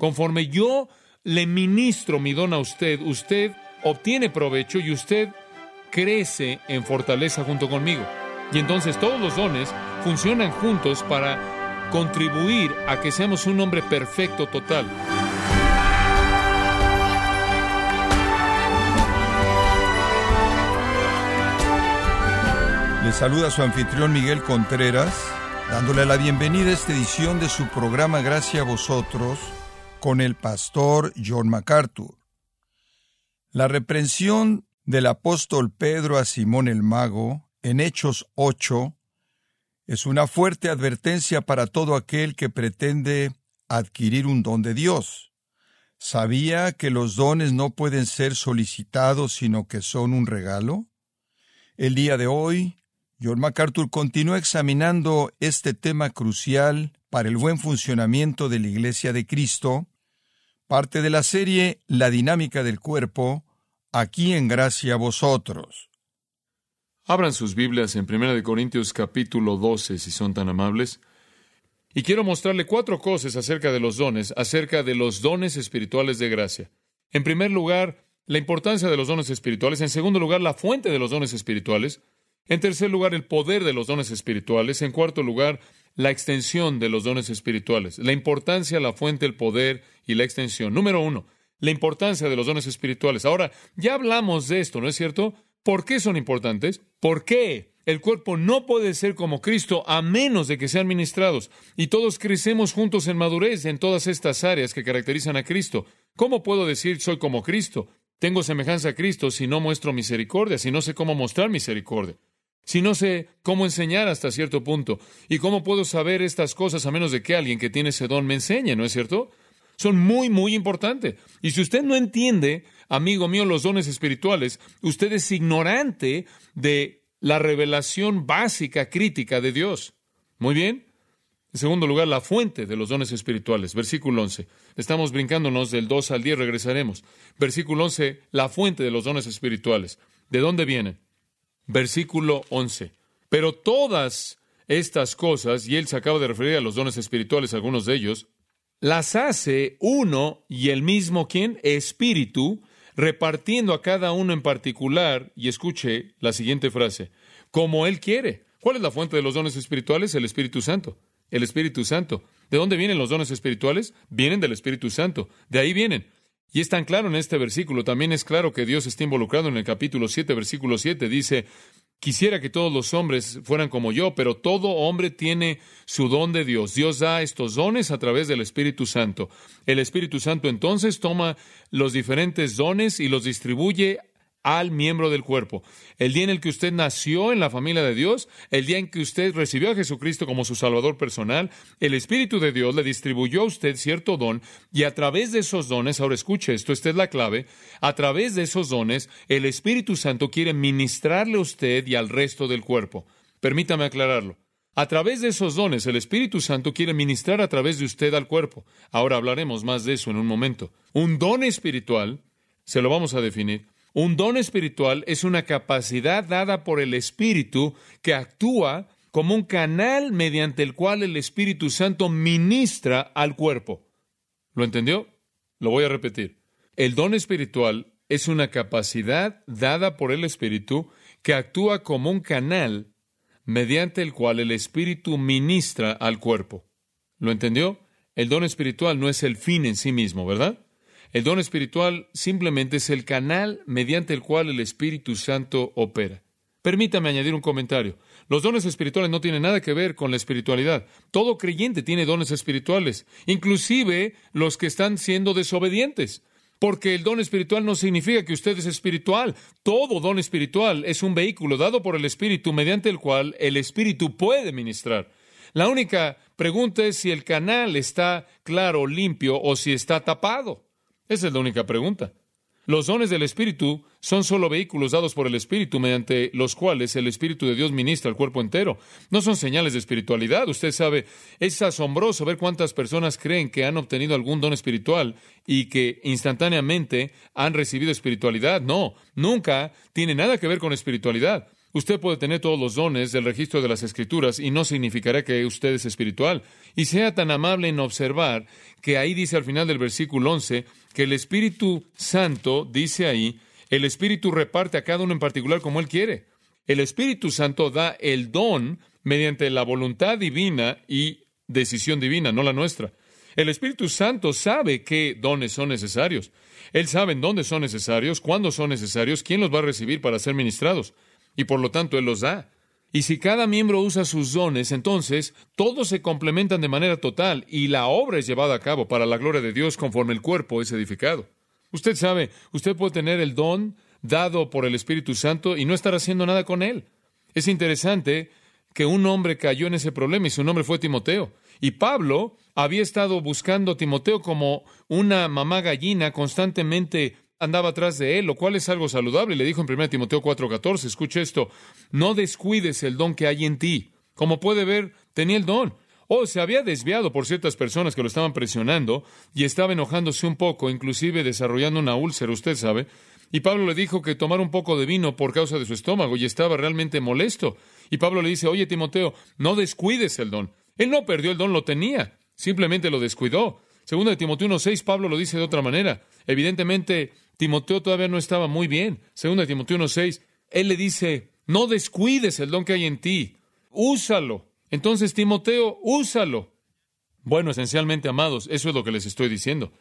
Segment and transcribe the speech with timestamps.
[0.00, 0.88] Conforme yo
[1.24, 3.52] le ministro mi don a usted, usted
[3.84, 5.28] obtiene provecho y usted
[5.90, 8.02] crece en fortaleza junto conmigo.
[8.50, 9.68] Y entonces todos los dones
[10.02, 14.86] funcionan juntos para contribuir a que seamos un hombre perfecto total.
[23.04, 25.12] Le saluda su anfitrión Miguel Contreras,
[25.70, 29.38] dándole la bienvenida a esta edición de su programa Gracias a vosotros
[30.00, 32.18] con el pastor John MacArthur.
[33.50, 38.96] La reprensión del apóstol Pedro a Simón el mago en Hechos 8
[39.86, 43.32] es una fuerte advertencia para todo aquel que pretende
[43.68, 45.32] adquirir un don de Dios.
[45.98, 50.86] ¿Sabía que los dones no pueden ser solicitados sino que son un regalo?
[51.76, 52.80] El día de hoy
[53.22, 59.26] John MacArthur continúa examinando este tema crucial para el buen funcionamiento de la Iglesia de
[59.26, 59.86] Cristo,
[60.70, 63.44] parte de la serie La dinámica del cuerpo,
[63.90, 65.90] aquí en gracia a vosotros.
[67.06, 71.00] Abran sus Biblias en 1 Corintios capítulo 12, si son tan amables.
[71.92, 76.28] Y quiero mostrarle cuatro cosas acerca de los dones, acerca de los dones espirituales de
[76.28, 76.70] gracia.
[77.10, 79.80] En primer lugar, la importancia de los dones espirituales.
[79.80, 82.00] En segundo lugar, la fuente de los dones espirituales.
[82.46, 84.82] En tercer lugar, el poder de los dones espirituales.
[84.82, 85.58] En cuarto lugar,
[85.94, 87.98] la extensión de los dones espirituales.
[87.98, 90.74] La importancia, la fuente, el poder y la extensión.
[90.74, 91.26] Número uno,
[91.58, 93.24] la importancia de los dones espirituales.
[93.24, 95.34] Ahora, ya hablamos de esto, ¿no es cierto?
[95.62, 96.80] ¿Por qué son importantes?
[97.00, 97.74] ¿Por qué?
[97.86, 101.50] El cuerpo no puede ser como Cristo a menos de que sean ministrados.
[101.76, 105.86] Y todos crecemos juntos en madurez en todas estas áreas que caracterizan a Cristo.
[106.16, 107.88] ¿Cómo puedo decir soy como Cristo?
[108.18, 112.16] Tengo semejanza a Cristo si no muestro misericordia, si no sé cómo mostrar misericordia
[112.70, 115.00] si no sé cómo enseñar hasta cierto punto?
[115.28, 118.24] ¿Y cómo puedo saber estas cosas a menos de que alguien que tiene ese don
[118.24, 119.32] me enseñe, ¿no es cierto?
[119.76, 121.16] Son muy, muy importantes.
[121.42, 127.40] Y si usted no entiende, amigo mío, los dones espirituales, usted es ignorante de la
[127.40, 129.94] revelación básica, crítica de Dios.
[130.38, 130.86] Muy bien.
[131.52, 133.74] En segundo lugar, la fuente de los dones espirituales.
[133.74, 134.46] Versículo 11.
[134.76, 137.02] Estamos brincándonos del 2 al 10, regresaremos.
[137.36, 139.98] Versículo 11, la fuente de los dones espirituales.
[140.28, 141.00] ¿De dónde vienen?
[141.66, 142.92] Versículo 11.
[143.28, 144.38] Pero todas
[144.68, 148.28] estas cosas, y él se acaba de referir a los dones espirituales, algunos de ellos,
[148.80, 152.62] las hace uno y el mismo quien, espíritu,
[152.96, 157.10] repartiendo a cada uno en particular, y escuche la siguiente frase,
[157.50, 158.44] como él quiere.
[158.60, 160.14] ¿Cuál es la fuente de los dones espirituales?
[160.14, 160.98] El Espíritu Santo.
[161.30, 162.22] El Espíritu Santo.
[162.50, 163.94] ¿De dónde vienen los dones espirituales?
[164.08, 165.28] Vienen del Espíritu Santo.
[165.48, 166.06] De ahí vienen.
[166.52, 169.56] Y es tan claro en este versículo, también es claro que Dios está involucrado en
[169.56, 171.46] el capítulo 7, versículo 7, dice,
[172.00, 176.44] quisiera que todos los hombres fueran como yo, pero todo hombre tiene su don de
[176.44, 176.74] Dios.
[176.74, 179.28] Dios da estos dones a través del Espíritu Santo.
[179.66, 181.36] El Espíritu Santo entonces toma
[181.70, 183.98] los diferentes dones y los distribuye
[184.42, 185.62] al miembro del cuerpo.
[185.98, 188.88] El día en el que usted nació en la familia de Dios, el día en
[188.88, 193.42] que usted recibió a Jesucristo como su Salvador personal, el Espíritu de Dios le distribuyó
[193.42, 194.42] a usted cierto don
[194.72, 197.46] y a través de esos dones, ahora escuche esto, esta es la clave,
[197.80, 202.48] a través de esos dones, el Espíritu Santo quiere ministrarle a usted y al resto
[202.48, 203.06] del cuerpo.
[203.40, 204.38] Permítame aclararlo.
[204.76, 208.28] A través de esos dones, el Espíritu Santo quiere ministrar a través de usted al
[208.28, 208.64] cuerpo.
[208.92, 210.72] Ahora hablaremos más de eso en un momento.
[210.92, 212.22] Un don espiritual,
[212.64, 217.74] se lo vamos a definir, un don espiritual es una capacidad dada por el Espíritu
[218.02, 223.88] que actúa como un canal mediante el cual el Espíritu Santo ministra al cuerpo.
[224.54, 225.08] ¿Lo entendió?
[225.58, 226.42] Lo voy a repetir.
[226.76, 230.90] El don espiritual es una capacidad dada por el Espíritu
[231.22, 232.94] que actúa como un canal
[233.44, 236.64] mediante el cual el Espíritu ministra al cuerpo.
[237.18, 237.80] ¿Lo entendió?
[238.14, 240.64] El don espiritual no es el fin en sí mismo, ¿verdad?
[241.12, 246.22] El don espiritual simplemente es el canal mediante el cual el Espíritu Santo opera.
[246.62, 247.98] Permítame añadir un comentario.
[248.28, 250.86] Los dones espirituales no tienen nada que ver con la espiritualidad.
[251.10, 256.22] Todo creyente tiene dones espirituales, inclusive los que están siendo desobedientes.
[256.60, 259.34] Porque el don espiritual no significa que usted es espiritual.
[259.64, 264.16] Todo don espiritual es un vehículo dado por el Espíritu mediante el cual el Espíritu
[264.16, 265.10] puede ministrar.
[265.54, 270.69] La única pregunta es si el canal está claro, limpio o si está tapado.
[271.10, 272.12] Esa es la única pregunta.
[272.66, 277.08] Los dones del Espíritu son solo vehículos dados por el Espíritu mediante los cuales el
[277.08, 278.78] Espíritu de Dios ministra al cuerpo entero.
[279.10, 280.48] No son señales de espiritualidad.
[280.48, 281.06] Usted sabe,
[281.40, 285.16] es asombroso ver cuántas personas creen que han obtenido algún don espiritual
[285.48, 288.60] y que instantáneamente han recibido espiritualidad.
[288.60, 291.48] No, nunca tiene nada que ver con espiritualidad.
[291.72, 295.46] Usted puede tener todos los dones del registro de las Escrituras y no significará que
[295.46, 296.42] usted es espiritual.
[296.74, 298.46] Y sea tan amable en observar
[298.82, 303.38] que ahí dice al final del versículo 11 que el Espíritu Santo, dice ahí,
[303.68, 306.26] el Espíritu reparte a cada uno en particular como Él quiere.
[306.66, 312.52] El Espíritu Santo da el don mediante la voluntad divina y decisión divina, no la
[312.52, 312.92] nuestra.
[313.36, 316.32] El Espíritu Santo sabe qué dones son necesarios.
[316.72, 320.18] Él sabe en dónde son necesarios, cuándo son necesarios, quién los va a recibir para
[320.18, 320.94] ser ministrados.
[321.40, 322.50] Y por lo tanto Él los da.
[322.92, 327.68] Y si cada miembro usa sus dones, entonces todos se complementan de manera total y
[327.68, 330.70] la obra es llevada a cabo para la gloria de Dios conforme el cuerpo es
[330.70, 331.26] edificado.
[331.72, 335.94] Usted sabe, usted puede tener el don dado por el Espíritu Santo y no estar
[335.94, 336.84] haciendo nada con él.
[337.32, 338.32] Es interesante
[338.74, 341.32] que un hombre cayó en ese problema y su nombre fue Timoteo.
[341.58, 348.18] Y Pablo había estado buscando a Timoteo como una mamá gallina, constantemente andaba atrás de
[348.18, 349.34] él, lo cual es algo saludable.
[349.34, 351.50] Le dijo en 1 Timoteo 4:14, escuche esto,
[351.90, 353.90] no descuides el don que hay en ti.
[354.14, 355.74] Como puede ver, tenía el don.
[356.06, 360.36] O se había desviado por ciertas personas que lo estaban presionando y estaba enojándose un
[360.36, 362.86] poco, inclusive desarrollando una úlcera, usted sabe.
[363.32, 366.16] Y Pablo le dijo que tomara un poco de vino por causa de su estómago
[366.16, 367.56] y estaba realmente molesto.
[367.88, 370.50] Y Pablo le dice, oye Timoteo, no descuides el don.
[370.76, 373.60] Él no perdió el don, lo tenía, simplemente lo descuidó.
[373.84, 376.02] Segundo de Timoteo 1.6, Pablo lo dice de otra manera.
[376.26, 379.00] Evidentemente, Timoteo todavía no estaba muy bien.
[379.14, 380.20] Segundo de Timoteo 1.6,
[380.50, 383.38] él le dice, no descuides el don que hay en ti,
[383.70, 384.52] úsalo.
[384.68, 386.52] Entonces, Timoteo, úsalo.
[387.22, 389.72] Bueno, esencialmente, amados, eso es lo que les estoy diciendo.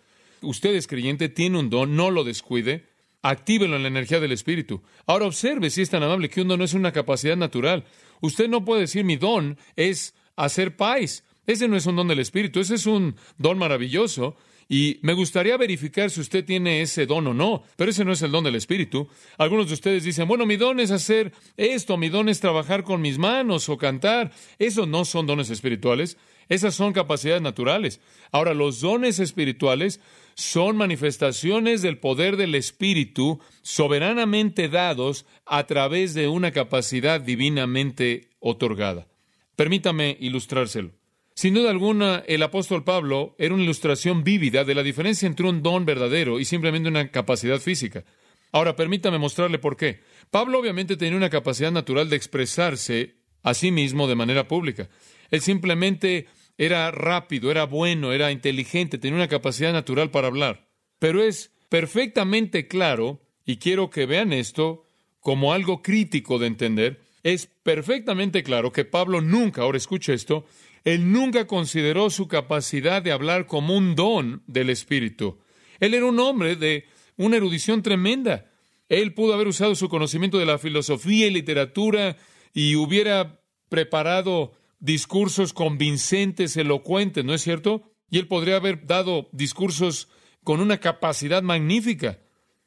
[0.41, 2.85] Usted es creyente, tiene un don, no lo descuide,
[3.21, 4.81] actívelo en la energía del Espíritu.
[5.05, 7.83] Ahora observe si es tan amable que un don no es una capacidad natural.
[8.21, 11.25] Usted no puede decir mi don es hacer paz.
[11.45, 14.37] Ese no es un don del Espíritu, ese es un don maravilloso.
[14.71, 18.21] Y me gustaría verificar si usted tiene ese don o no, pero ese no es
[18.21, 19.09] el don del Espíritu.
[19.39, 23.01] Algunos de ustedes dicen, bueno, mi don es hacer esto, mi don es trabajar con
[23.01, 24.31] mis manos o cantar.
[24.59, 26.17] Esos no son dones espirituales,
[26.49, 27.99] esas son capacidades naturales.
[28.31, 30.01] Ahora, los dones espirituales
[30.35, 39.07] son manifestaciones del poder del Espíritu soberanamente dados a través de una capacidad divinamente otorgada.
[39.55, 40.98] Permítame ilustrárselo.
[41.39, 45.63] Sin duda alguna, el apóstol Pablo era una ilustración vívida de la diferencia entre un
[45.63, 48.03] don verdadero y simplemente una capacidad física.
[48.51, 50.01] Ahora, permítame mostrarle por qué.
[50.31, 54.89] Pablo obviamente tenía una capacidad natural de expresarse a sí mismo de manera pública.
[55.31, 56.27] Él simplemente
[56.57, 60.67] era rápido, era bueno, era inteligente, tenía una capacidad natural para hablar.
[60.99, 64.83] Pero es perfectamente claro, y quiero que vean esto
[65.21, 70.45] como algo crítico de entender, es perfectamente claro que Pablo nunca, ahora escuche esto,
[70.93, 75.37] él nunca consideró su capacidad de hablar como un don del Espíritu.
[75.79, 78.49] Él era un hombre de una erudición tremenda.
[78.87, 82.17] Él pudo haber usado su conocimiento de la filosofía y literatura
[82.53, 83.39] y hubiera
[83.69, 87.91] preparado discursos convincentes, elocuentes, ¿no es cierto?
[88.09, 90.07] Y él podría haber dado discursos
[90.43, 92.19] con una capacidad magnífica.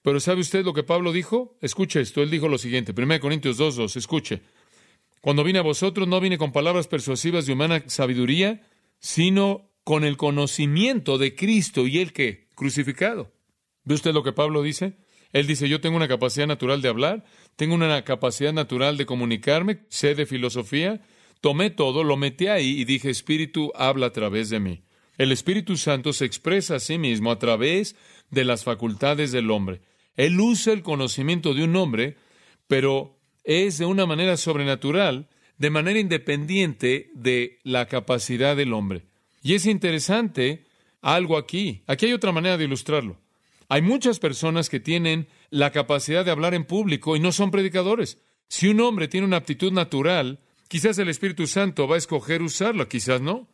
[0.03, 1.57] Pero ¿sabe usted lo que Pablo dijo?
[1.61, 4.43] Escuche esto, él dijo lo siguiente, 1 Corintios 2.2, escuche.
[5.23, 8.61] Cuando vine a vosotros no vine con palabras persuasivas de humana sabiduría,
[8.99, 13.33] sino con el conocimiento de Cristo y el que crucificado.
[13.85, 14.97] ¿Ve usted lo que Pablo dice?
[15.33, 17.25] Él dice, yo tengo una capacidad natural de hablar,
[17.55, 21.01] tengo una capacidad natural de comunicarme, sé de filosofía,
[21.41, 24.83] tomé todo, lo metí ahí y dije, Espíritu, habla a través de mí.
[25.19, 27.95] El Espíritu Santo se expresa a sí mismo a través
[28.31, 29.83] de las facultades del hombre.
[30.17, 32.17] Él usa el conocimiento de un hombre,
[32.67, 39.05] pero es de una manera sobrenatural, de manera independiente de la capacidad del hombre.
[39.43, 40.65] Y es interesante
[41.01, 41.83] algo aquí.
[41.87, 43.19] Aquí hay otra manera de ilustrarlo.
[43.69, 48.19] Hay muchas personas que tienen la capacidad de hablar en público y no son predicadores.
[48.49, 52.89] Si un hombre tiene una aptitud natural, quizás el Espíritu Santo va a escoger usarlo,
[52.89, 53.49] quizás no.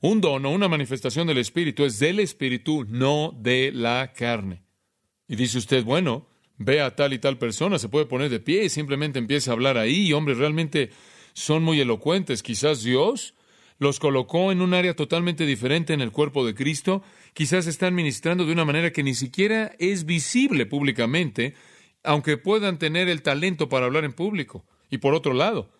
[0.00, 4.64] Un don o una manifestación del Espíritu es del Espíritu, no de la carne.
[5.28, 6.26] Y dice usted, bueno,
[6.58, 9.54] ve a tal y tal persona, se puede poner de pie y simplemente empieza a
[9.54, 10.90] hablar ahí, y hombres realmente
[11.32, 12.42] son muy elocuentes.
[12.42, 13.34] Quizás Dios
[13.78, 17.02] los colocó en un área totalmente diferente en el cuerpo de Cristo,
[17.34, 21.54] quizás están ministrando de una manera que ni siquiera es visible públicamente,
[22.04, 24.64] aunque puedan tener el talento para hablar en público.
[24.88, 25.70] Y por otro lado,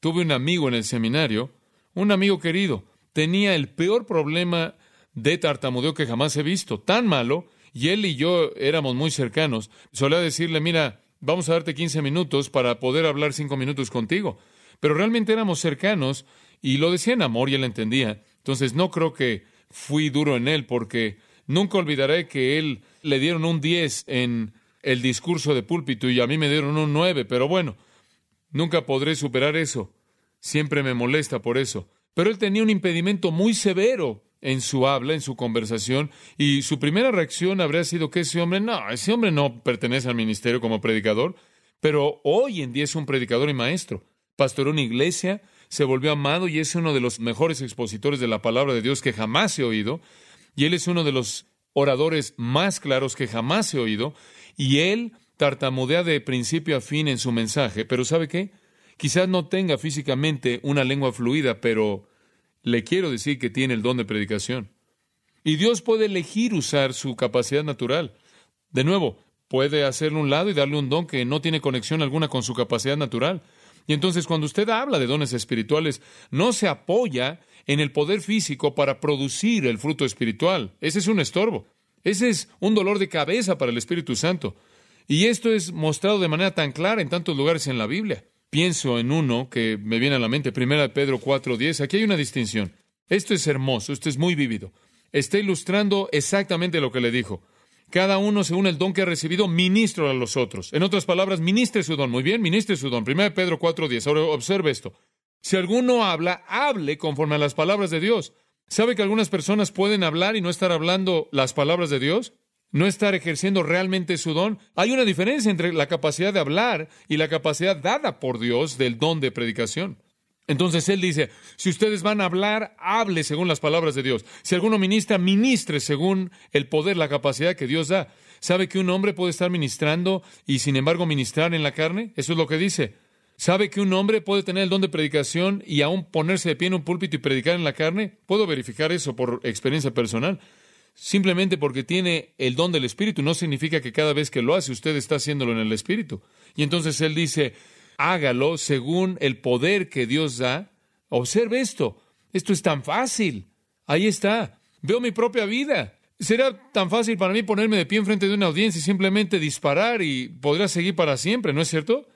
[0.00, 1.50] tuve un amigo en el seminario,
[1.94, 4.74] un amigo querido, tenía el peor problema
[5.14, 9.70] de tartamudeo que jamás he visto, tan malo y él y yo éramos muy cercanos,
[9.92, 14.38] solía decirle, mira, vamos a darte 15 minutos para poder hablar cinco minutos contigo.
[14.80, 16.24] Pero realmente éramos cercanos
[16.60, 18.22] y lo decía en amor y él entendía.
[18.38, 23.44] Entonces no creo que fui duro en él porque nunca olvidaré que él le dieron
[23.44, 27.46] un 10 en el discurso de púlpito y a mí me dieron un 9, pero
[27.46, 27.76] bueno,
[28.52, 29.94] Nunca podré superar eso.
[30.38, 31.88] Siempre me molesta por eso.
[32.14, 36.78] Pero él tenía un impedimento muy severo en su habla, en su conversación, y su
[36.78, 40.80] primera reacción habría sido que ese hombre, no, ese hombre no pertenece al ministerio como
[40.80, 41.36] predicador,
[41.80, 44.04] pero hoy en día es un predicador y maestro.
[44.36, 48.42] Pastoró una iglesia, se volvió amado y es uno de los mejores expositores de la
[48.42, 50.00] palabra de Dios que jamás he oído,
[50.54, 54.14] y él es uno de los oradores más claros que jamás he oído,
[54.56, 58.52] y él tartamudea de principio a fin en su mensaje, pero ¿sabe qué?
[58.96, 62.06] Quizás no tenga físicamente una lengua fluida, pero
[62.62, 64.70] le quiero decir que tiene el don de predicación.
[65.44, 68.14] Y Dios puede elegir usar su capacidad natural.
[68.70, 72.28] De nuevo, puede hacerle un lado y darle un don que no tiene conexión alguna
[72.28, 73.42] con su capacidad natural.
[73.86, 76.00] Y entonces cuando usted habla de dones espirituales,
[76.30, 80.72] no se apoya en el poder físico para producir el fruto espiritual.
[80.80, 81.66] Ese es un estorbo.
[82.04, 84.56] Ese es un dolor de cabeza para el Espíritu Santo.
[85.06, 88.24] Y esto es mostrado de manera tan clara en tantos lugares en la Biblia.
[88.52, 91.80] Pienso en uno que me viene a la mente, 1 Pedro 4:10.
[91.80, 92.70] Aquí hay una distinción.
[93.08, 94.72] Esto es hermoso, esto es muy vívido.
[95.10, 97.40] Está ilustrando exactamente lo que le dijo.
[97.88, 100.70] Cada uno, según el don que ha recibido, ministro a los otros.
[100.74, 102.10] En otras palabras, ministre su don.
[102.10, 103.04] Muy bien, ministre su don.
[103.04, 104.06] 1 Pedro 4:10.
[104.06, 104.92] Ahora observe esto.
[105.40, 108.34] Si alguno habla, hable conforme a las palabras de Dios.
[108.68, 112.34] ¿Sabe que algunas personas pueden hablar y no estar hablando las palabras de Dios?
[112.72, 114.58] No estar ejerciendo realmente su don.
[114.74, 118.98] Hay una diferencia entre la capacidad de hablar y la capacidad dada por Dios del
[118.98, 119.98] don de predicación.
[120.48, 124.24] Entonces él dice, si ustedes van a hablar, hable según las palabras de Dios.
[124.42, 128.12] Si alguno ministra, ministre según el poder, la capacidad que Dios da.
[128.40, 132.12] ¿Sabe que un hombre puede estar ministrando y sin embargo ministrar en la carne?
[132.16, 132.96] Eso es lo que dice.
[133.36, 136.68] ¿Sabe que un hombre puede tener el don de predicación y aún ponerse de pie
[136.68, 138.18] en un púlpito y predicar en la carne?
[138.26, 140.40] Puedo verificar eso por experiencia personal.
[140.94, 144.72] Simplemente porque tiene el don del Espíritu no significa que cada vez que lo hace
[144.72, 146.22] usted está haciéndolo en el Espíritu.
[146.54, 147.54] Y entonces él dice,
[147.96, 150.72] hágalo según el poder que Dios da.
[151.08, 152.00] Observe esto.
[152.32, 153.48] Esto es tan fácil.
[153.86, 154.60] Ahí está.
[154.80, 155.98] Veo mi propia vida.
[156.18, 159.38] Será tan fácil para mí ponerme de pie en frente de una audiencia y simplemente
[159.38, 162.06] disparar y podrá seguir para siempre, ¿no es cierto?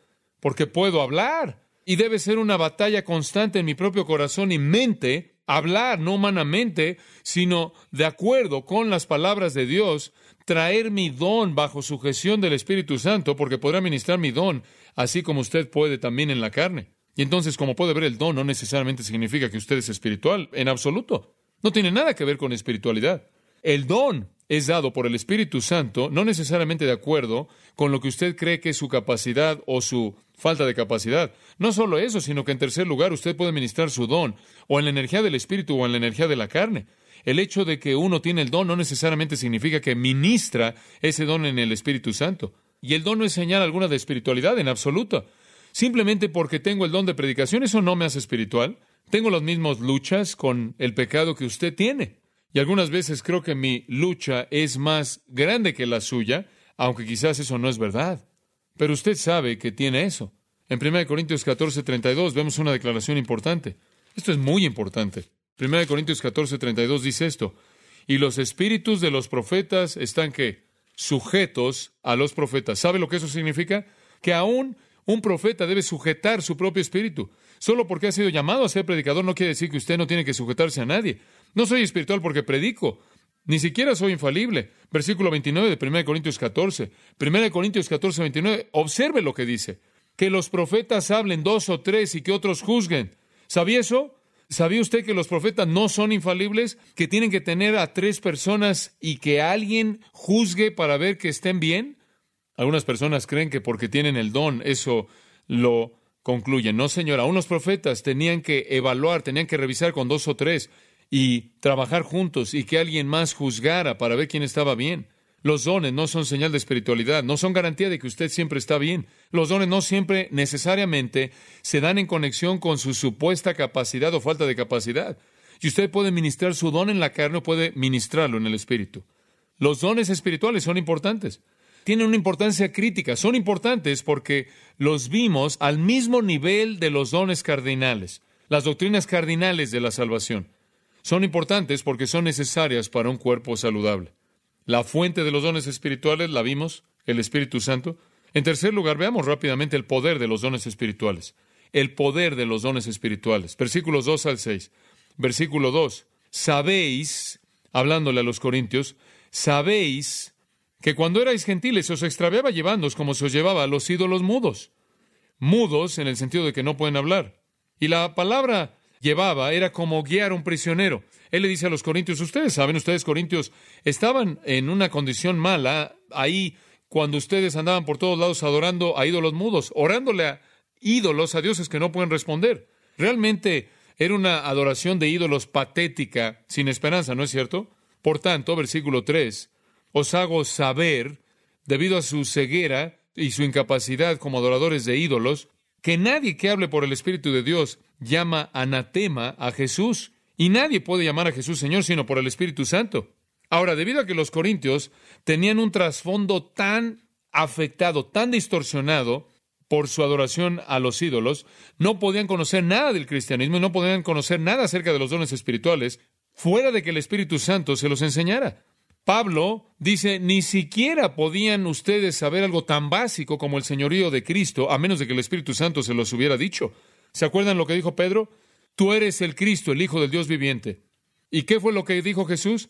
[0.40, 1.62] Porque puedo hablar.
[1.84, 6.98] Y debe ser una batalla constante en mi propio corazón y mente hablar no humanamente,
[7.22, 10.12] sino de acuerdo con las palabras de Dios,
[10.44, 14.62] traer mi don bajo sujeción del Espíritu Santo, porque podrá ministrar mi don,
[14.94, 16.92] así como usted puede también en la carne.
[17.16, 20.68] Y entonces, como puede ver, el don no necesariamente significa que usted es espiritual, en
[20.68, 21.34] absoluto.
[21.62, 23.26] No tiene nada que ver con espiritualidad.
[23.62, 28.08] El don es dado por el Espíritu Santo, no necesariamente de acuerdo con lo que
[28.08, 31.32] usted cree que es su capacidad o su falta de capacidad.
[31.58, 34.36] No solo eso, sino que en tercer lugar usted puede ministrar su don,
[34.68, 36.86] o en la energía del Espíritu o en la energía de la carne.
[37.24, 41.44] El hecho de que uno tiene el don no necesariamente significa que ministra ese don
[41.44, 42.54] en el Espíritu Santo.
[42.80, 45.26] Y el don no es señal alguna de espiritualidad en absoluto.
[45.72, 48.78] Simplemente porque tengo el don de predicación, eso no me hace espiritual.
[49.10, 52.20] Tengo las mismas luchas con el pecado que usted tiene.
[52.56, 56.48] Y algunas veces creo que mi lucha es más grande que la suya,
[56.78, 58.26] aunque quizás eso no es verdad.
[58.78, 60.32] Pero usted sabe que tiene eso.
[60.70, 63.76] En 1 Corintios 14, 32 vemos una declaración importante.
[64.14, 65.24] Esto es muy importante.
[65.60, 67.54] 1 Corintios 14, 32 dice esto.
[68.06, 72.78] Y los espíritus de los profetas están que sujetos a los profetas.
[72.78, 73.84] ¿Sabe lo que eso significa?
[74.22, 77.30] Que aún un profeta debe sujetar su propio espíritu.
[77.58, 80.24] Solo porque ha sido llamado a ser predicador no quiere decir que usted no tiene
[80.24, 81.20] que sujetarse a nadie.
[81.54, 82.98] No soy espiritual porque predico.
[83.44, 84.70] Ni siquiera soy infalible.
[84.90, 86.90] Versículo 29 de 1 Corintios 14.
[87.20, 88.68] 1 Corintios 14, 29.
[88.72, 89.80] Observe lo que dice.
[90.16, 93.16] Que los profetas hablen dos o tres y que otros juzguen.
[93.46, 94.16] ¿Sabía eso?
[94.48, 96.78] ¿Sabía usted que los profetas no son infalibles?
[96.94, 101.60] Que tienen que tener a tres personas y que alguien juzgue para ver que estén
[101.60, 101.98] bien.
[102.56, 105.08] Algunas personas creen que porque tienen el don, eso
[105.46, 106.76] lo concluyen.
[106.76, 110.70] No, señora, unos profetas tenían que evaluar, tenían que revisar con dos o tres
[111.10, 115.08] y trabajar juntos y que alguien más juzgara para ver quién estaba bien.
[115.42, 118.78] Los dones no son señal de espiritualidad, no son garantía de que usted siempre está
[118.78, 119.06] bien.
[119.30, 121.30] Los dones no siempre necesariamente
[121.62, 125.18] se dan en conexión con su supuesta capacidad o falta de capacidad.
[125.60, 129.04] Y usted puede ministrar su don en la carne o puede ministrarlo en el espíritu.
[129.58, 131.40] Los dones espirituales son importantes
[131.86, 133.14] tienen una importancia crítica.
[133.14, 139.70] Son importantes porque los vimos al mismo nivel de los dones cardinales, las doctrinas cardinales
[139.70, 140.48] de la salvación.
[141.06, 144.12] Son importantes porque son necesarias para un cuerpo saludable.
[144.64, 147.96] La fuente de los dones espirituales la vimos, el Espíritu Santo.
[148.34, 151.36] En tercer lugar, veamos rápidamente el poder de los dones espirituales.
[151.72, 153.56] El poder de los dones espirituales.
[153.56, 154.72] Versículos 2 al 6.
[155.16, 156.08] Versículo 2.
[156.30, 157.38] Sabéis,
[157.72, 158.96] hablándole a los corintios,
[159.30, 160.34] sabéis
[160.82, 164.72] que cuando erais gentiles os extraviaba llevándoos como se os llevaba a los ídolos mudos.
[165.38, 167.40] mudos en el sentido de que no pueden hablar.
[167.78, 171.02] Y la palabra llevaba era como guiar a un prisionero.
[171.30, 173.52] Él le dice a los corintios, ustedes saben, ustedes corintios
[173.84, 176.56] estaban en una condición mala ahí
[176.88, 180.40] cuando ustedes andaban por todos lados adorando a ídolos mudos, orándole a
[180.80, 182.68] ídolos, a dioses que no pueden responder.
[182.96, 187.70] Realmente era una adoración de ídolos patética, sin esperanza, ¿no es cierto?
[188.02, 189.50] Por tanto, versículo 3,
[189.92, 191.22] os hago saber,
[191.64, 195.48] debido a su ceguera y su incapacidad como adoradores de ídolos,
[195.82, 200.12] que nadie que hable por el Espíritu de Dios llama anatema a Jesús.
[200.36, 203.14] Y nadie puede llamar a Jesús Señor sino por el Espíritu Santo.
[203.48, 204.90] Ahora, debido a que los corintios
[205.24, 209.28] tenían un trasfondo tan afectado, tan distorsionado
[209.68, 211.46] por su adoración a los ídolos,
[211.78, 215.32] no podían conocer nada del cristianismo y no podían conocer nada acerca de los dones
[215.32, 216.00] espirituales,
[216.32, 218.64] fuera de que el Espíritu Santo se los enseñara.
[219.04, 224.70] Pablo dice, ni siquiera podían ustedes saber algo tan básico como el señorío de Cristo,
[224.70, 226.72] a menos de que el Espíritu Santo se los hubiera dicho.
[227.16, 228.28] ¿Se acuerdan lo que dijo Pedro?
[228.74, 230.82] Tú eres el Cristo, el Hijo del Dios viviente.
[231.30, 232.68] ¿Y qué fue lo que dijo Jesús?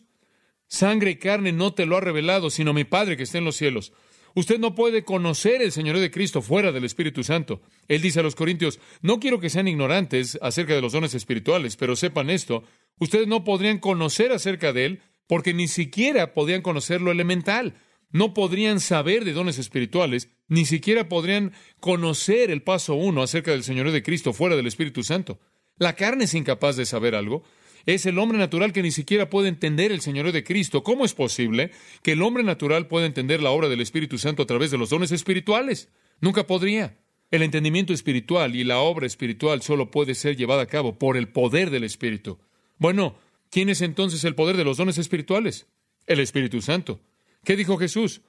[0.69, 3.57] Sangre y carne no te lo ha revelado, sino mi Padre que está en los
[3.57, 3.91] cielos.
[4.35, 7.61] Usted no puede conocer el señorío de Cristo fuera del Espíritu Santo.
[7.89, 11.75] Él dice a los Corintios, no quiero que sean ignorantes acerca de los dones espirituales,
[11.75, 12.63] pero sepan esto,
[12.99, 17.73] ustedes no podrían conocer acerca de Él porque ni siquiera podían conocer lo elemental.
[18.11, 23.63] No podrían saber de dones espirituales, ni siquiera podrían conocer el paso uno acerca del
[23.63, 25.39] Señor de Cristo fuera del Espíritu Santo.
[25.77, 27.43] La carne es incapaz de saber algo.
[27.85, 30.83] Es el hombre natural que ni siquiera puede entender el Señor de Cristo.
[30.83, 31.71] ¿Cómo es posible
[32.01, 34.89] que el hombre natural pueda entender la obra del Espíritu Santo a través de los
[34.89, 35.89] dones espirituales?
[36.19, 36.97] Nunca podría.
[37.29, 41.29] El entendimiento espiritual y la obra espiritual solo puede ser llevada a cabo por el
[41.29, 42.39] poder del Espíritu.
[42.77, 43.17] Bueno,
[43.49, 45.67] ¿Quién es entonces el poder de los dones espirituales?
[46.05, 46.99] El Espíritu Santo.
[47.47, 48.19] ¿Qué dijo Jesús?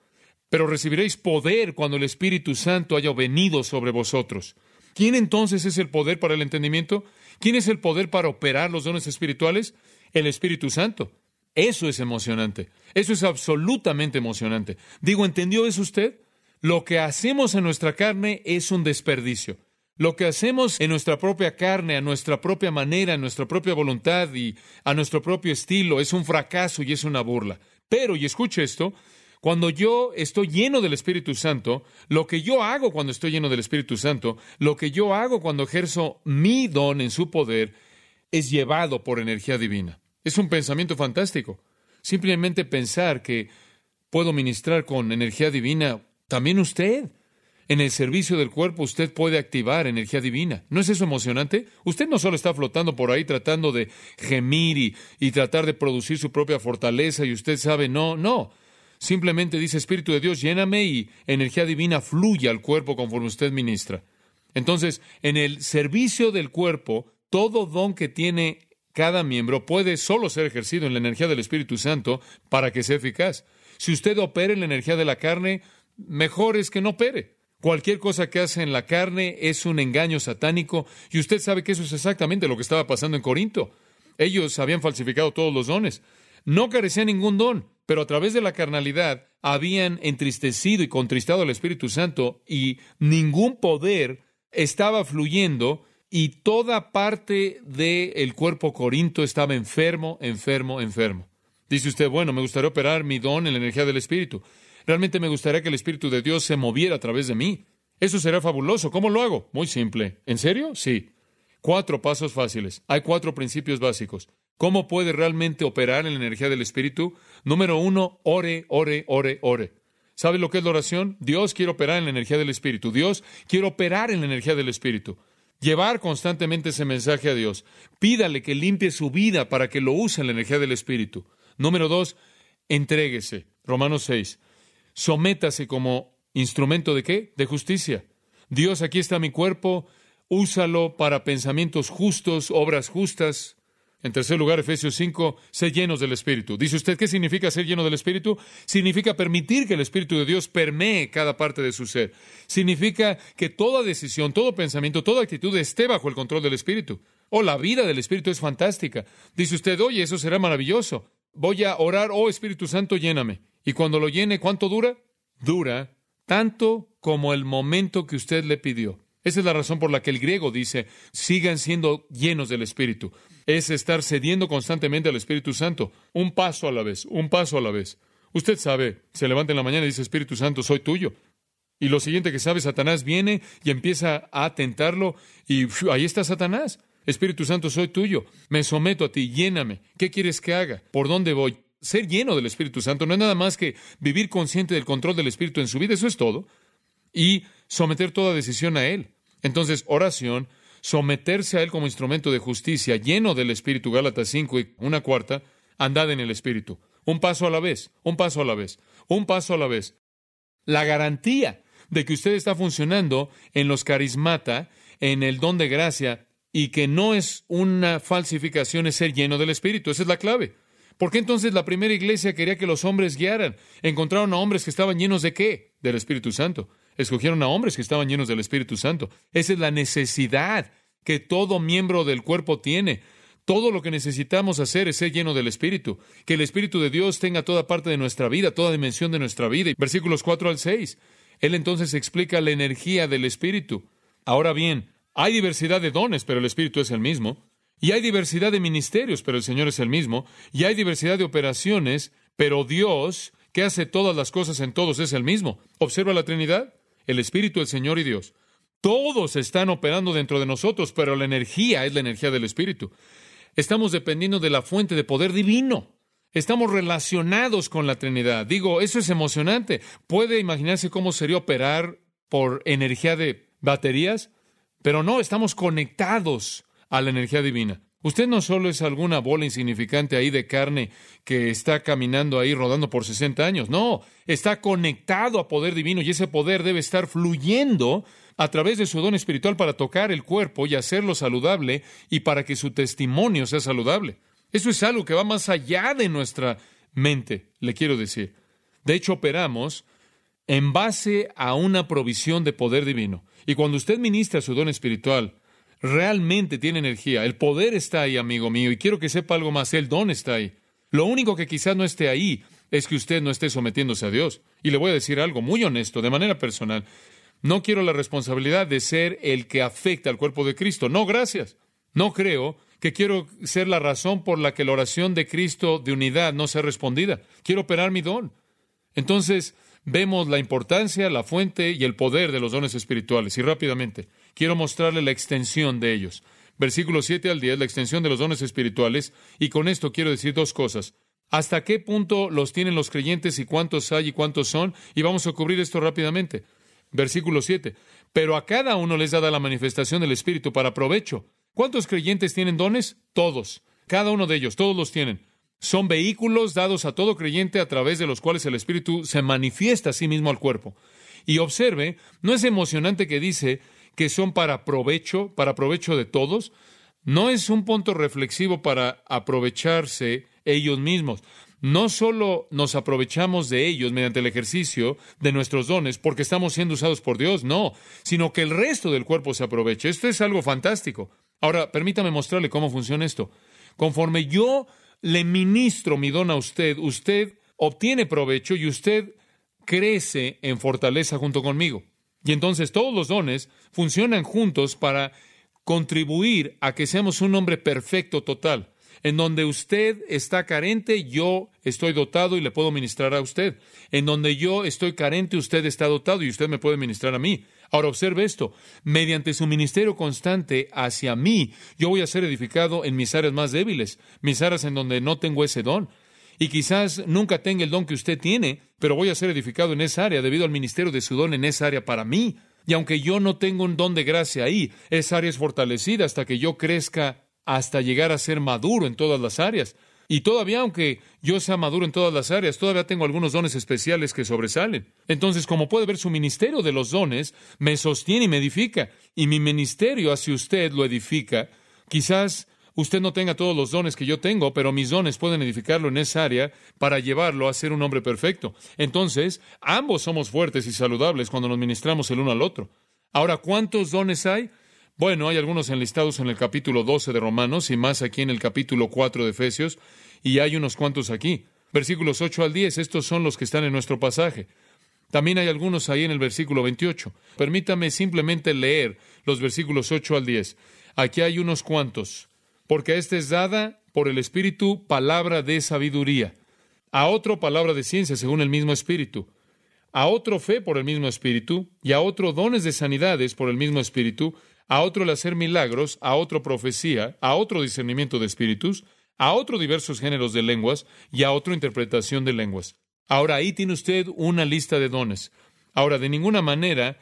[0.48, 4.54] Pero recibiréis poder cuando el Espíritu Santo haya venido sobre vosotros.
[4.94, 7.02] ¿Quién entonces es el poder para el entendimiento?
[7.40, 9.74] ¿Quién es el poder para operar los dones espirituales?
[10.12, 11.10] El Espíritu Santo.
[11.56, 12.68] Eso es emocionante.
[12.94, 14.76] Eso es absolutamente emocionante.
[15.00, 16.20] Digo, ¿entendió eso usted?
[16.60, 19.56] Lo que hacemos en nuestra carne es un desperdicio.
[19.96, 24.32] Lo que hacemos en nuestra propia carne, a nuestra propia manera, a nuestra propia voluntad
[24.32, 27.58] y a nuestro propio estilo es un fracaso y es una burla.
[27.88, 28.92] Pero, y escuche esto,
[29.40, 33.60] cuando yo estoy lleno del Espíritu Santo, lo que yo hago cuando estoy lleno del
[33.60, 37.74] Espíritu Santo, lo que yo hago cuando ejerzo mi don en su poder,
[38.30, 40.00] es llevado por energía divina.
[40.24, 41.62] Es un pensamiento fantástico.
[42.02, 43.48] Simplemente pensar que
[44.10, 47.10] puedo ministrar con energía divina, también usted.
[47.70, 50.64] En el servicio del cuerpo usted puede activar energía divina.
[50.70, 51.66] ¿No es eso emocionante?
[51.84, 56.32] Usted no solo está flotando por ahí tratando de gemir y, tratar de producir su
[56.32, 58.52] propia fortaleza y usted sabe, no, no.
[58.98, 64.04] Simplemente dice, Espíritu de Dios, lléname y energía divina fluye al cuerpo conforme usted ministra.
[64.54, 70.46] Entonces, en el servicio del cuerpo, todo don que tiene cada miembro puede solo ser
[70.46, 73.44] ejercido en la energía del Espíritu Santo para que sea eficaz.
[73.76, 75.62] Si usted opera en la energía de la carne,
[75.96, 77.36] mejor es que no opere.
[77.60, 81.72] Cualquier cosa que hace en la carne es un engaño satánico y usted sabe que
[81.72, 83.70] eso es exactamente lo que estaba pasando en Corinto.
[84.16, 86.02] Ellos habían falsificado todos los dones.
[86.48, 91.50] No carecían ningún don, pero a través de la carnalidad habían entristecido y contristado al
[91.50, 100.16] Espíritu Santo y ningún poder estaba fluyendo y toda parte del cuerpo corinto estaba enfermo,
[100.22, 101.28] enfermo, enfermo.
[101.68, 104.40] Dice usted, bueno, me gustaría operar mi don en la energía del Espíritu.
[104.86, 107.66] Realmente me gustaría que el Espíritu de Dios se moviera a través de mí.
[108.00, 108.90] Eso será fabuloso.
[108.90, 109.50] ¿Cómo lo hago?
[109.52, 110.22] Muy simple.
[110.24, 110.74] ¿En serio?
[110.74, 111.10] Sí.
[111.60, 112.82] Cuatro pasos fáciles.
[112.86, 114.30] Hay cuatro principios básicos.
[114.58, 117.14] ¿Cómo puede realmente operar en la energía del Espíritu?
[117.44, 119.72] Número uno, ore, ore, ore, ore.
[120.14, 121.16] ¿Sabe lo que es la oración?
[121.20, 122.92] Dios quiere operar en la energía del Espíritu.
[122.92, 125.16] Dios quiere operar en la energía del Espíritu.
[125.60, 127.64] Llevar constantemente ese mensaje a Dios.
[127.98, 131.24] Pídale que limpie su vida para que lo use en la energía del Espíritu.
[131.56, 132.16] Número dos,
[132.68, 133.46] entréguese.
[133.64, 134.38] Romanos 6
[134.98, 137.32] sométase como instrumento de qué?
[137.36, 138.04] De justicia.
[138.48, 139.86] Dios, aquí está mi cuerpo,
[140.26, 143.57] úsalo para pensamientos justos, obras justas.
[144.02, 146.56] En tercer lugar, Efesios 5, ser llenos del Espíritu.
[146.56, 148.38] Dice usted, ¿qué significa ser lleno del Espíritu?
[148.64, 152.12] Significa permitir que el Espíritu de Dios permee cada parte de su ser.
[152.46, 157.00] Significa que toda decisión, todo pensamiento, toda actitud esté bajo el control del Espíritu.
[157.30, 159.04] Oh, la vida del Espíritu es fantástica.
[159.34, 161.10] Dice usted, oye, eso será maravilloso.
[161.34, 163.40] Voy a orar, oh Espíritu Santo, lléname.
[163.64, 164.96] Y cuando lo llene, ¿cuánto dura?
[165.40, 165.92] Dura
[166.28, 169.00] tanto como el momento que usted le pidió.
[169.24, 173.12] Esa es la razón por la que el griego dice, sigan siendo llenos del Espíritu.
[173.48, 177.62] Es estar cediendo constantemente al Espíritu Santo, un paso a la vez, un paso a
[177.62, 177.98] la vez.
[178.34, 181.14] Usted sabe, se levanta en la mañana y dice, Espíritu Santo, soy tuyo.
[181.80, 185.14] Y lo siguiente que sabe, Satanás viene y empieza a tentarlo
[185.46, 186.78] y ahí está Satanás.
[187.06, 188.26] Espíritu Santo, soy tuyo.
[188.50, 189.80] Me someto a ti, lléname.
[189.96, 190.82] ¿Qué quieres que haga?
[190.90, 191.56] ¿Por dónde voy?
[191.80, 195.26] Ser lleno del Espíritu Santo no es nada más que vivir consciente del control del
[195.26, 196.46] Espíritu en su vida, eso es todo.
[197.14, 199.14] Y someter toda decisión a Él.
[199.40, 200.48] Entonces, oración,
[200.80, 205.42] someterse a Él como instrumento de justicia, lleno del Espíritu, Gálatas 5 y una cuarta,
[205.78, 206.78] andad en el Espíritu.
[207.04, 209.96] Un paso a la vez, un paso a la vez, un paso a la vez.
[210.64, 214.68] La garantía de que usted está funcionando en los carismata,
[215.00, 219.50] en el don de gracia, y que no es una falsificación, es ser lleno del
[219.50, 219.90] Espíritu.
[219.90, 220.54] Esa es la clave.
[220.96, 223.56] ¿Por qué entonces la primera iglesia quería que los hombres guiaran?
[223.82, 225.76] Encontraron a hombres que estaban llenos de qué?
[225.80, 226.68] Del Espíritu Santo.
[226.98, 229.08] Escogieron a hombres que estaban llenos del Espíritu Santo.
[229.32, 230.70] Esa es la necesidad
[231.04, 233.00] que todo miembro del cuerpo tiene.
[233.46, 235.98] Todo lo que necesitamos hacer es ser lleno del Espíritu.
[236.26, 239.48] Que el Espíritu de Dios tenga toda parte de nuestra vida, toda dimensión de nuestra
[239.48, 239.72] vida.
[239.78, 240.98] Versículos 4 al 6.
[241.40, 243.88] Él entonces explica la energía del Espíritu.
[244.26, 247.48] Ahora bien, hay diversidad de dones, pero el Espíritu es el mismo.
[247.80, 250.26] Y hay diversidad de ministerios, pero el Señor es el mismo.
[250.52, 255.12] Y hay diversidad de operaciones, pero Dios, que hace todas las cosas en todos, es
[255.12, 255.60] el mismo.
[255.78, 256.74] Observa la Trinidad,
[257.08, 258.34] el Espíritu, el Señor y Dios.
[258.80, 262.92] Todos están operando dentro de nosotros, pero la energía es la energía del Espíritu.
[263.56, 265.98] Estamos dependiendo de la fuente de poder divino.
[266.32, 268.46] Estamos relacionados con la Trinidad.
[268.46, 269.80] Digo, eso es emocionante.
[270.06, 274.30] ¿Puede imaginarse cómo sería operar por energía de baterías?
[274.82, 277.82] Pero no, estamos conectados a la energía divina.
[278.08, 280.88] Usted no solo es alguna bola insignificante ahí de carne
[281.24, 286.08] que está caminando ahí rodando por 60 años, no, está conectado a poder divino y
[286.08, 288.06] ese poder debe estar fluyendo
[288.38, 292.46] a través de su don espiritual para tocar el cuerpo y hacerlo saludable y para
[292.46, 294.16] que su testimonio sea saludable.
[294.52, 296.56] Eso es algo que va más allá de nuestra
[296.94, 298.36] mente, le quiero decir.
[298.84, 299.84] De hecho, operamos
[300.46, 303.22] en base a una provisión de poder divino.
[303.44, 305.34] Y cuando usted ministra su don espiritual,
[305.80, 307.24] realmente tiene energía.
[307.24, 310.34] El poder está ahí, amigo mío, y quiero que sepa algo más, el don está
[310.34, 310.54] ahí.
[310.90, 314.40] Lo único que quizás no esté ahí es que usted no esté sometiéndose a Dios.
[314.62, 316.84] Y le voy a decir algo muy honesto, de manera personal.
[317.42, 320.88] No quiero la responsabilidad de ser el que afecta al cuerpo de Cristo.
[320.88, 321.56] No, gracias.
[321.94, 325.92] No creo que quiero ser la razón por la que la oración de Cristo de
[325.92, 327.22] unidad no sea respondida.
[327.42, 328.32] Quiero operar mi don.
[328.94, 329.54] Entonces,
[329.90, 333.36] vemos la importancia, la fuente y el poder de los dones espirituales.
[333.38, 336.22] Y rápidamente, quiero mostrarle la extensión de ellos.
[336.58, 339.12] Versículos 7 al 10, la extensión de los dones espirituales.
[339.38, 340.94] Y con esto quiero decir dos cosas.
[341.30, 344.74] ¿Hasta qué punto los tienen los creyentes y cuántos hay y cuántos son?
[344.94, 346.44] Y vamos a cubrir esto rápidamente.
[346.90, 347.74] Versículo 7.
[348.12, 351.26] Pero a cada uno les da la manifestación del Espíritu para provecho.
[351.54, 352.96] ¿Cuántos creyentes tienen dones?
[353.12, 353.62] Todos.
[353.86, 355.27] Cada uno de ellos, todos los tienen.
[355.60, 359.90] Son vehículos dados a todo creyente a través de los cuales el Espíritu se manifiesta
[359.90, 360.76] a sí mismo al cuerpo.
[361.26, 363.60] Y observe, ¿no es emocionante que dice
[363.96, 366.52] que son para provecho, para provecho de todos?
[367.04, 371.22] No es un punto reflexivo para aprovecharse ellos mismos.
[371.60, 376.74] No solo nos aprovechamos de ellos mediante el ejercicio de nuestros dones porque estamos siendo
[376.74, 377.72] usados por Dios, no,
[378.04, 379.88] sino que el resto del cuerpo se aproveche.
[379.88, 381.10] Esto es algo fantástico.
[381.40, 383.30] Ahora, permítame mostrarle cómo funciona esto.
[383.76, 384.68] Conforme yo
[385.00, 389.14] le ministro mi don a usted, usted obtiene provecho y usted
[389.64, 391.84] crece en fortaleza junto conmigo.
[392.24, 395.12] Y entonces todos los dones funcionan juntos para
[395.64, 398.72] contribuir a que seamos un hombre perfecto total.
[399.02, 403.58] En donde usted está carente, yo estoy dotado y le puedo ministrar a usted.
[403.92, 407.44] En donde yo estoy carente, usted está dotado y usted me puede ministrar a mí.
[407.70, 408.52] Ahora observe esto,
[408.82, 413.52] mediante su ministerio constante hacia mí, yo voy a ser edificado en mis áreas más
[413.52, 415.88] débiles, mis áreas en donde no tengo ese don.
[416.38, 419.80] Y quizás nunca tenga el don que usted tiene, pero voy a ser edificado en
[419.80, 422.36] esa área debido al ministerio de su don en esa área para mí.
[422.66, 426.24] Y aunque yo no tengo un don de gracia ahí, esa área es fortalecida hasta
[426.24, 429.74] que yo crezca hasta llegar a ser maduro en todas las áreas.
[430.10, 434.14] Y todavía, aunque yo sea maduro en todas las áreas, todavía tengo algunos dones especiales
[434.14, 434.94] que sobresalen.
[435.06, 438.88] Entonces, como puede ver, su ministerio de los dones me sostiene y me edifica.
[439.14, 441.50] Y mi ministerio hacia usted lo edifica.
[441.90, 445.88] Quizás usted no tenga todos los dones que yo tengo, pero mis dones pueden edificarlo
[445.88, 448.54] en esa área para llevarlo a ser un hombre perfecto.
[448.78, 452.70] Entonces, ambos somos fuertes y saludables cuando nos ministramos el uno al otro.
[453.12, 454.50] Ahora, ¿cuántos dones hay?
[454.98, 458.40] Bueno, hay algunos enlistados en el capítulo 12 de Romanos y más aquí en el
[458.40, 459.78] capítulo 4 de Efesios,
[460.24, 461.44] y hay unos cuantos aquí.
[461.72, 464.48] Versículos 8 al 10, estos son los que están en nuestro pasaje.
[465.12, 467.12] También hay algunos ahí en el versículo 28.
[467.36, 470.56] Permítame simplemente leer los versículos 8 al 10.
[470.96, 472.28] Aquí hay unos cuantos.
[472.66, 476.34] Porque a este es dada por el Espíritu palabra de sabiduría,
[476.90, 479.28] a otro palabra de ciencia según el mismo Espíritu,
[479.92, 483.56] a otro fe por el mismo Espíritu, y a otro dones de sanidades por el
[483.56, 484.34] mismo Espíritu,
[484.68, 488.84] a otro el hacer milagros, a otro profecía, a otro discernimiento de espíritus,
[489.16, 492.76] a otro diversos géneros de lenguas y a otro interpretación de lenguas.
[493.08, 495.32] Ahora ahí tiene usted una lista de dones.
[495.74, 496.98] Ahora, de ninguna manera,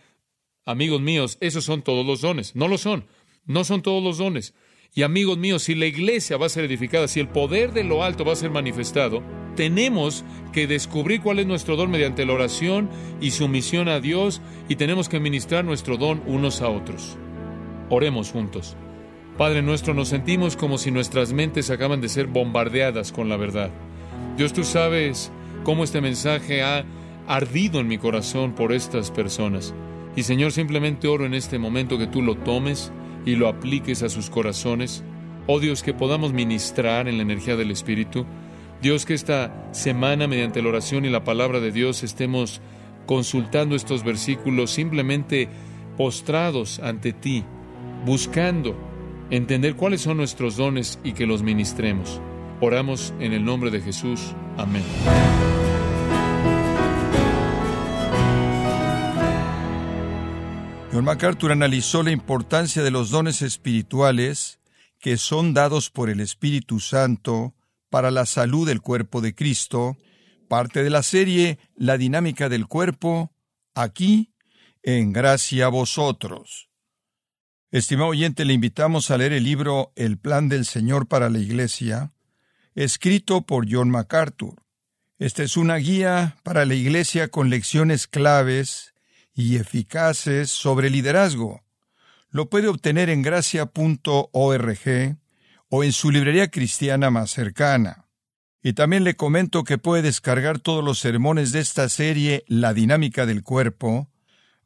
[0.65, 2.55] amigos míos, esos son todos los dones.
[2.55, 3.07] No lo son.
[3.45, 4.55] No son todos los dones.
[4.95, 8.03] Y amigos míos, si la iglesia va a ser edificada, si el poder de lo
[8.03, 9.23] alto va a ser manifestado,
[9.57, 12.89] tenemos que descubrir cuál es nuestro don mediante la oración
[13.21, 17.19] y sumisión a Dios y tenemos que ministrar nuestro don unos a otros.
[17.89, 18.77] Oremos juntos.
[19.39, 23.71] Padre nuestro, nos sentimos como si nuestras mentes acaban de ser bombardeadas con la verdad.
[24.37, 25.31] Dios, tú sabes
[25.63, 26.85] cómo este mensaje ha
[27.27, 29.75] ardido en mi corazón por estas personas.
[30.17, 32.91] Y Señor, simplemente oro en este momento que tú lo tomes
[33.27, 35.05] y lo apliques a sus corazones.
[35.47, 38.25] Oh Dios, que podamos ministrar en la energía del Espíritu.
[38.81, 42.63] Dios, que esta semana, mediante la oración y la palabra de Dios, estemos
[43.05, 45.49] consultando estos versículos simplemente
[45.97, 47.45] postrados ante ti
[48.07, 48.77] buscando
[49.31, 52.21] entender cuáles son nuestros dones y que los ministremos.
[52.61, 54.33] Oramos en el nombre de Jesús.
[54.57, 54.85] Amén.
[60.93, 64.61] John MacArthur analizó la importancia de los dones espirituales
[65.01, 67.55] que son dados por el Espíritu Santo
[67.91, 69.97] para la salud del cuerpo de Cristo,
[70.49, 73.33] parte de la serie La dinámica del cuerpo,
[73.75, 74.33] aquí
[74.83, 76.71] en Gracia a vosotros.
[77.77, 82.15] Estimado oyente, le invitamos a leer el libro El plan del Señor para la Iglesia,
[82.75, 84.63] escrito por John MacArthur.
[85.19, 88.95] Esta es una guía para la Iglesia con lecciones claves
[89.35, 91.65] y eficaces sobre liderazgo.
[92.31, 93.69] Lo puede obtener en gracia.org
[95.69, 98.09] o en su librería cristiana más cercana.
[98.63, 103.27] Y también le comento que puede descargar todos los sermones de esta serie La dinámica
[103.27, 104.09] del cuerpo,